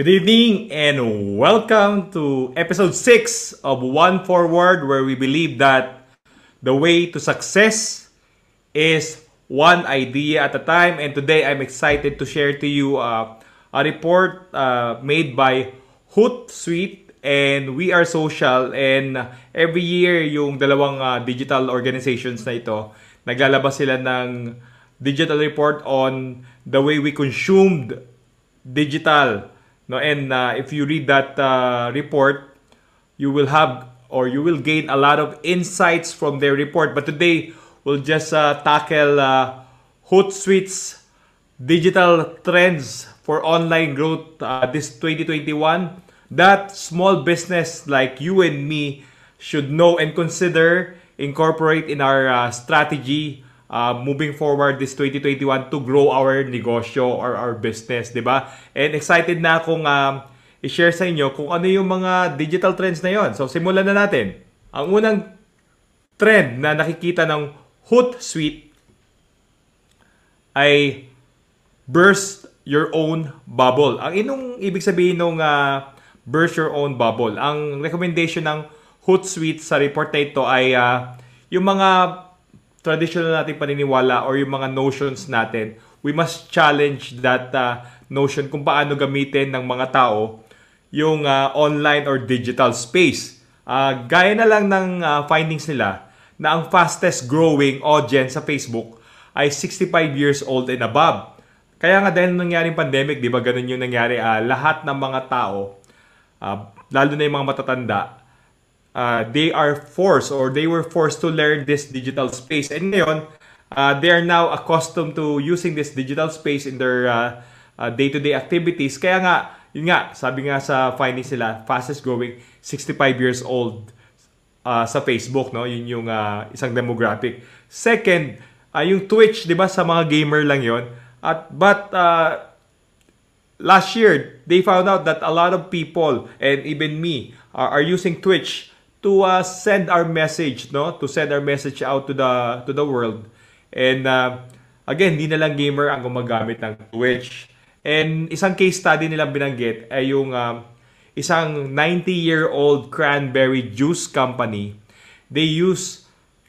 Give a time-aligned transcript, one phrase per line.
[0.00, 6.08] Good evening and welcome to episode 6 of One Forward where we believe that
[6.64, 8.08] the way to success
[8.72, 9.20] is
[9.52, 10.96] one idea at a time.
[10.96, 13.44] And today I'm excited to share to you uh,
[13.76, 15.76] a report uh, made by
[16.16, 18.72] Hootsuite and We Are Social.
[18.72, 19.20] And
[19.52, 22.96] every year yung dalawang uh, digital organizations na ito
[23.28, 24.56] naglalabas sila ng
[24.96, 28.00] digital report on the way we consumed
[28.64, 29.59] digital
[29.90, 32.54] No, and uh, if you read that uh, report,
[33.18, 36.94] you will have or you will gain a lot of insights from their report.
[36.94, 37.50] But today,
[37.82, 39.66] we'll just uh, tackle uh,
[40.06, 41.02] Hootsuite's
[41.58, 45.58] digital trends for online growth uh, this 2021
[46.30, 49.02] that small business like you and me
[49.38, 55.78] should know and consider incorporate in our uh, strategy uh, moving forward this 2021 to
[55.80, 58.50] grow our negosyo or our business, di ba?
[58.74, 60.26] And excited na akong um,
[60.60, 63.32] i-share sa inyo kung ano yung mga digital trends na yon.
[63.32, 64.42] So simulan na natin.
[64.74, 65.18] Ang unang
[66.20, 67.56] trend na nakikita ng
[67.88, 68.70] Hootsuite
[70.52, 71.06] ay
[71.88, 73.96] burst your own bubble.
[73.98, 75.90] Ang inong ibig sabihin ng uh,
[76.28, 77.34] burst your own bubble.
[77.40, 78.68] Ang recommendation ng
[79.08, 81.16] Hootsuite sa report na ito ay uh,
[81.48, 81.88] yung mga
[82.80, 88.64] traditional nating paniniwala or yung mga notions natin, we must challenge that uh, notion kung
[88.64, 90.40] paano gamitin ng mga tao
[90.90, 93.38] yung uh, online or digital space.
[93.62, 98.98] Uh, gaya na lang ng uh, findings nila na ang fastest growing audience sa Facebook
[99.36, 101.36] ay 65 years old and above.
[101.80, 105.80] Kaya nga dahil nangyaring pandemic, di ba ganun yung nangyari, uh, lahat ng mga tao,
[106.42, 106.56] uh,
[106.92, 108.19] lalo na yung mga matatanda,
[108.94, 112.70] uh, they are forced or they were forced to learn this digital space.
[112.70, 113.26] And ngayon,
[113.72, 117.42] uh, they are now accustomed to using this digital space in their uh,
[117.78, 118.98] uh, day-to-day activities.
[118.98, 119.36] Kaya nga,
[119.72, 123.92] yun nga, sabi nga sa findings nila, fastest growing, 65 years old
[124.66, 125.64] uh, sa Facebook, no?
[125.64, 127.40] Yun yung uh, isang demographic.
[127.70, 128.36] Second,
[128.74, 130.84] uh, yung Twitch, 'di ba, sa mga gamer lang 'yon.
[131.22, 132.50] At but uh,
[133.60, 137.84] last year, they found out that a lot of people and even me are, are
[137.84, 140.92] using Twitch to uh, send our message, no?
[141.00, 143.24] To send our message out to the to the world.
[143.72, 144.44] And uh,
[144.84, 147.48] again, hindi na lang gamer ang gumagamit ng Twitch.
[147.80, 150.68] And isang case study nilang binanggit ay yung um,
[151.16, 154.76] isang 90-year-old cranberry juice company.
[155.32, 156.04] They use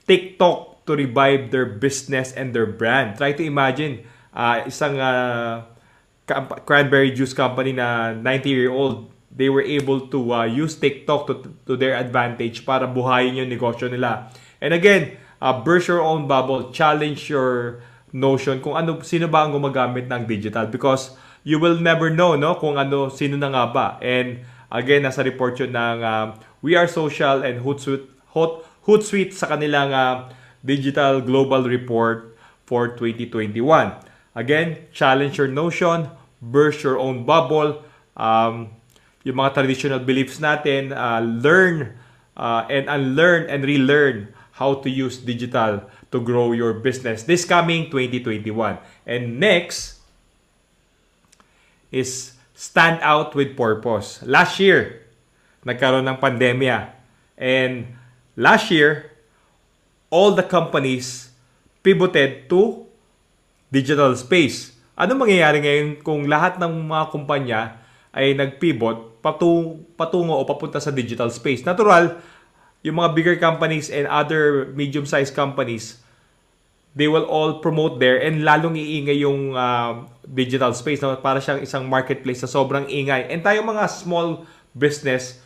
[0.10, 3.16] TikTok to revive their business and their brand.
[3.16, 4.04] Try to imagine
[4.36, 5.64] uh, isang uh,
[6.68, 11.96] cranberry juice company na 90-year-old they were able to uh, use TikTok to, to their
[11.96, 14.28] advantage para buhayin yung negosyo nila.
[14.60, 17.82] And again, uh, burst your own bubble, challenge your
[18.12, 21.16] notion kung ano sino ba ang gumagamit ng digital because
[21.48, 23.88] you will never know no kung ano sino na nga ba.
[24.04, 28.06] And again, nasa report yun ng uh, We Are Social and Hootsuite,
[28.38, 30.30] Hoot, Hootsuite sa kanilang uh,
[30.62, 32.38] Digital Global Report
[32.68, 33.58] for 2021.
[34.38, 36.08] Again, challenge your notion,
[36.40, 37.84] burst your own bubble,
[38.16, 38.72] um,
[39.24, 41.94] yung mga traditional beliefs natin, uh, learn
[42.38, 47.88] uh, and unlearn and relearn how to use digital to grow your business this coming
[47.90, 48.78] 2021.
[49.08, 50.04] And next
[51.90, 54.22] is stand out with purpose.
[54.24, 55.08] Last year,
[55.66, 56.94] nagkaroon ng pandemya.
[57.38, 57.98] And
[58.38, 59.12] last year,
[60.12, 61.32] all the companies
[61.82, 62.86] pivoted to
[63.72, 64.76] digital space.
[64.94, 67.62] Ano mangyayari ngayon kung lahat ng mga kumpanya
[68.12, 71.64] ay nag-pivot patung, patungo o papunta sa digital space.
[71.64, 72.18] Natural,
[72.82, 76.02] yung mga bigger companies and other medium-sized companies,
[76.98, 81.16] they will all promote there and lalong iingay yung uh, digital space no?
[81.22, 83.32] para siyang isang marketplace na sobrang ingay.
[83.32, 84.44] And tayo mga small
[84.76, 85.40] business,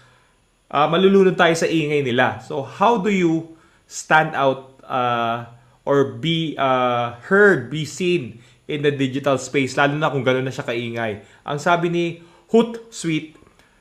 [0.71, 2.41] uh, malulunod tayo sa ingay nila.
[2.41, 3.53] So how do you
[3.85, 5.53] stand out uh,
[5.85, 10.53] or be uh, heard, be seen in the digital space, lalo na kung gano'n na
[10.53, 11.21] siya kaingay.
[11.45, 12.05] Ang sabi ni
[12.49, 13.34] Hootsuite,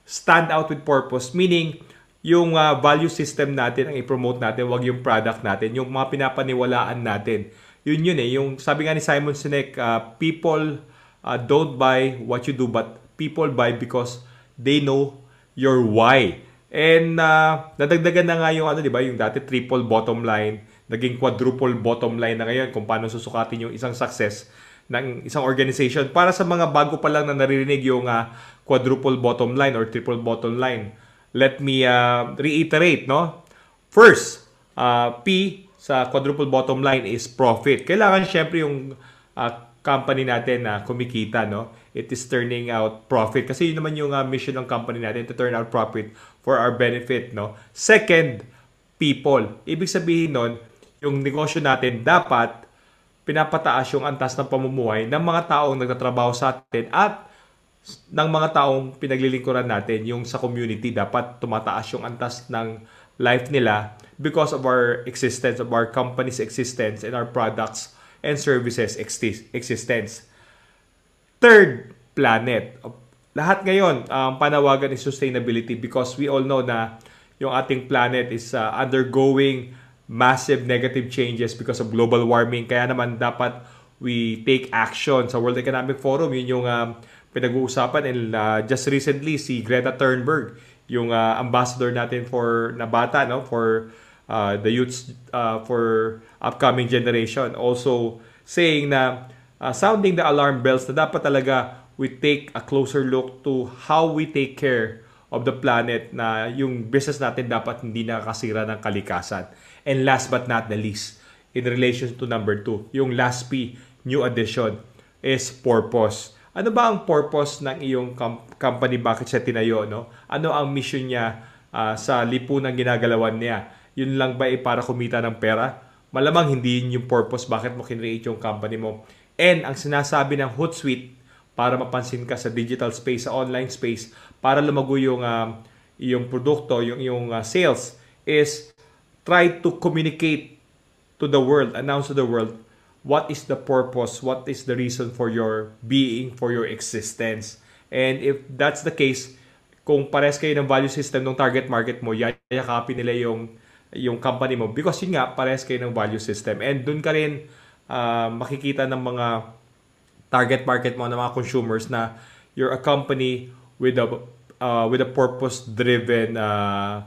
[0.04, 1.80] stand out with purpose, meaning
[2.24, 7.04] yung uh, value system natin ang i-promote natin, wag yung product natin, yung mga pinapaniwalaan
[7.04, 7.52] natin.
[7.84, 10.80] Yun yun eh, yung sabi nga ni Simon Sinek, uh, people
[11.20, 14.24] uh, don't buy what you do, but people buy because
[14.56, 15.20] they know
[15.52, 16.40] your why.
[16.72, 21.20] And uh, nadagdagan na nga yung ano, di ba, yung dati triple bottom line, naging
[21.20, 24.48] quadruple bottom line na ngayon kung paano susukatin yung isang success
[24.90, 26.12] ng isang organization.
[26.12, 28.28] Para sa mga bago pa lang na naririnig yung uh,
[28.68, 30.92] quadruple bottom line or triple bottom line,
[31.32, 33.44] let me uh, reiterate, no?
[33.88, 34.44] First,
[34.76, 37.84] uh, P sa quadruple bottom line is profit.
[37.84, 38.96] Kailangan syempre yung
[39.36, 39.52] uh,
[39.84, 41.72] company natin na kumikita, no?
[41.92, 43.46] It is turning out profit.
[43.46, 46.10] Kasi yun naman yung uh, mission ng company natin to turn out profit
[46.40, 47.54] for our benefit, no?
[47.76, 48.42] Second,
[48.96, 49.60] people.
[49.68, 50.52] Ibig sabihin nun,
[51.04, 52.64] yung negosyo natin dapat
[53.24, 57.24] pinapataas yung antas ng pamumuhay ng mga taong nagtatrabaho sa atin at
[58.08, 62.80] ng mga taong pinaglilingkuran natin, yung sa community, dapat tumataas yung antas ng
[63.20, 67.92] life nila because of our existence, of our company's existence and our products
[68.24, 70.24] and services existence.
[71.44, 72.80] Third, planet.
[73.36, 76.96] Lahat ngayon, ang um, panawagan is sustainability because we all know na
[77.36, 79.76] yung ating planet is uh, undergoing
[80.08, 82.68] massive negative changes because of global warming.
[82.68, 83.64] Kaya naman dapat
[84.02, 86.34] we take action sa World Economic Forum.
[86.36, 86.98] Yun yung um,
[87.32, 93.24] pinag-uusapan and uh, just recently si Greta Thunberg, yung uh, ambassador natin for na bata
[93.24, 93.90] no for
[94.28, 99.24] uh, the youths uh, for upcoming generation also saying na
[99.58, 104.04] uh, sounding the alarm bells na dapat talaga we take a closer look to how
[104.04, 105.04] we take care
[105.34, 109.50] of the planet na yung business natin dapat hindi nakakasira ng kalikasan.
[109.84, 111.20] And last but not the least,
[111.52, 113.76] in relation to number two, yung last P,
[114.08, 114.80] new addition,
[115.20, 116.32] is purpose.
[116.56, 118.96] Ano ba ang purpose ng iyong com- company?
[118.96, 119.84] Bakit siya tinayo?
[119.84, 120.08] No?
[120.30, 121.44] Ano ang mission niya
[121.74, 123.68] uh, sa lipunang ginagalawan niya?
[123.98, 125.84] Yun lang ba ay para kumita ng pera?
[126.14, 129.02] Malamang hindi yun yung purpose bakit mo kinreate yung company mo.
[129.34, 131.14] And ang sinasabi ng Hootsuite
[131.58, 135.58] para mapansin ka sa digital space, sa online space, para lumago yung, uh,
[135.98, 138.73] yung produkto, yung, yung uh, sales, is
[139.24, 140.60] try to communicate
[141.18, 142.56] to the world, announce to the world,
[143.02, 147.58] what is the purpose, what is the reason for your being, for your existence.
[147.92, 149.36] And if that's the case,
[149.84, 153.52] kung pares kayo ng value system ng target market mo, yayakapin nila yung
[153.94, 157.46] yung company mo because yun nga parehas kayo ng value system and doon ka rin
[157.86, 159.26] uh, makikita ng mga
[160.34, 162.18] target market mo ng mga consumers na
[162.58, 164.06] you're a company with a
[164.58, 167.06] uh, with a purpose driven uh,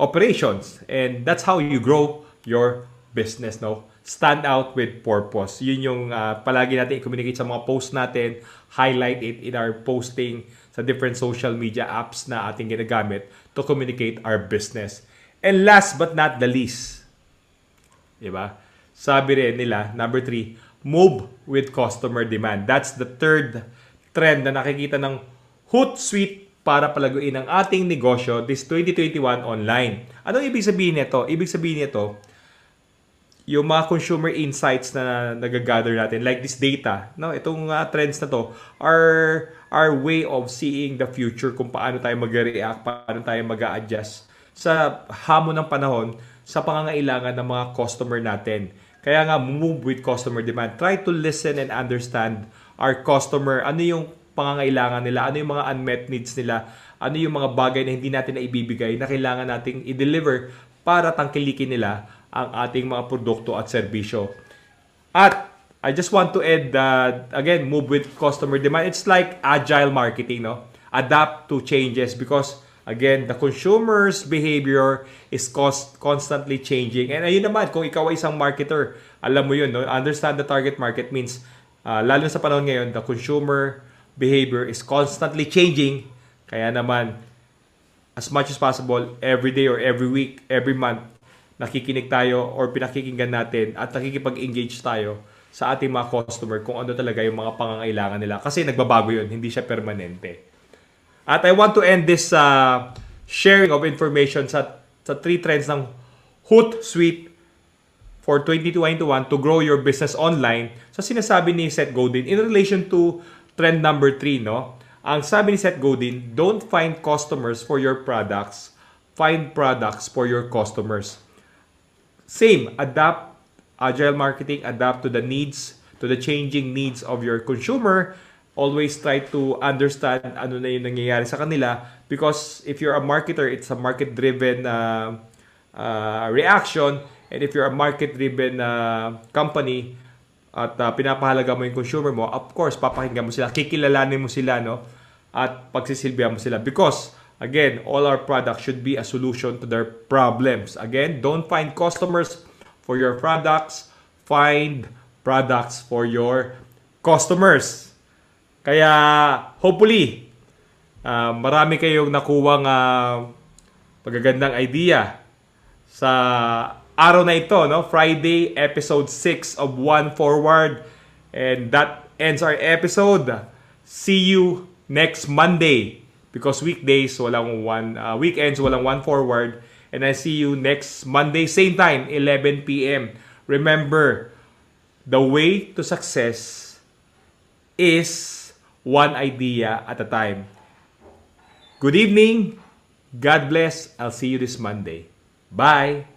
[0.00, 0.80] operations.
[0.88, 3.88] And that's how you grow your business no?
[4.06, 5.58] Stand out with purpose.
[5.64, 8.38] Yun yung uh, palagi natin i-communicate sa mga post natin.
[8.78, 13.26] Highlight it in our posting sa different social media apps na ating ginagamit
[13.56, 15.02] to communicate our business.
[15.42, 17.02] And last but not the least,
[18.22, 18.54] di ba?
[18.94, 20.54] Sabi rin nila, number three,
[20.86, 22.70] move with customer demand.
[22.70, 23.66] That's the third
[24.14, 25.18] trend na nakikita ng
[25.74, 30.02] Hootsuite para palaguin ang ating negosyo this 2021 online.
[30.26, 31.22] Anong ibig sabihin nito?
[31.30, 32.18] Ibig sabihin nito,
[33.46, 38.26] yung mga consumer insights na nagagather natin, like this data, no, itong uh, trends na
[38.26, 38.50] to,
[38.82, 45.06] are our way of seeing the future kung paano tayo mag-react, paano tayo mag-adjust sa
[45.30, 48.74] hamon ng panahon sa pangangailangan ng mga customer natin.
[49.06, 50.74] Kaya nga, move with customer demand.
[50.82, 53.62] Try to listen and understand our customer.
[53.62, 54.04] Ano yung
[54.36, 55.32] pangangailangan nila?
[55.32, 56.68] Ano yung mga unmet needs nila?
[57.00, 60.52] Ano yung mga bagay na hindi natin na ibibigay na kailangan nating i-deliver
[60.84, 64.28] para tangkilikin nila ang ating mga produkto at serbisyo.
[65.16, 65.48] At
[65.80, 68.92] I just want to add that, again, move with customer demand.
[68.92, 70.68] It's like agile marketing, no?
[70.92, 77.10] Adapt to changes because Again, the consumer's behavior is cost, constantly changing.
[77.10, 79.82] And ayun naman, kung ikaw ay isang marketer, alam mo yun, no?
[79.82, 81.42] understand the target market means,
[81.82, 83.82] uh, lalo sa panahon ngayon, the consumer
[84.16, 86.08] behavior is constantly changing.
[86.48, 87.16] Kaya naman,
[88.16, 91.04] as much as possible, every day or every week, every month,
[91.56, 95.20] nakikinig tayo or pinakikinggan natin at nakikipag-engage tayo
[95.52, 98.36] sa ating mga customer kung ano talaga yung mga pangangailangan nila.
[98.44, 100.52] Kasi nagbabago yun, hindi siya permanente.
[101.24, 102.92] At I want to end this uh,
[103.24, 105.88] sharing of information sa, sa three trends ng
[106.46, 107.32] Hootsuite
[108.20, 113.22] for 2021 to grow your business online sa sinasabi ni Seth Godin in relation to
[113.56, 114.76] trend number 3, no?
[115.06, 118.74] Ang sabi ni Seth Godin, don't find customers for your products,
[119.14, 121.18] find products for your customers.
[122.26, 123.34] Same, adapt
[123.78, 128.18] agile marketing, adapt to the needs, to the changing needs of your consumer
[128.56, 133.44] always try to understand ano na yung nangyayari sa kanila because if you're a marketer,
[133.44, 135.20] it's a market-driven uh,
[135.76, 139.94] uh, reaction and if you're a market-driven uh, company
[140.56, 144.56] at uh, pinapahalaga mo yung consumer mo, of course, papakinggan mo sila, kikilalanin mo sila,
[144.64, 144.80] no?
[145.36, 147.12] At pagsisilbihan mo sila because
[147.44, 150.80] again, all our products should be a solution to their problems.
[150.80, 152.40] Again, don't find customers
[152.80, 153.92] for your products,
[154.24, 154.88] find
[155.20, 156.56] products for your
[157.04, 157.92] customers.
[158.64, 158.88] Kaya
[159.60, 160.32] hopefully
[161.04, 163.28] uh, marami kayong nakuwang uh,
[164.00, 165.20] pagagandang idea
[165.84, 166.10] sa
[166.96, 167.84] araw na ito, no?
[167.84, 170.82] Friday episode 6 of One Forward.
[171.36, 173.28] And that ends our episode.
[173.84, 176.02] See you next Monday.
[176.32, 179.62] Because weekdays, walang one, uh, weekends, walang one forward.
[179.92, 183.16] And I see you next Monday, same time, 11 p.m.
[183.46, 184.32] Remember,
[185.06, 186.76] the way to success
[187.78, 190.44] is one idea at a time.
[191.80, 192.60] Good evening.
[193.14, 193.94] God bless.
[193.96, 195.08] I'll see you this Monday.
[195.52, 196.15] Bye.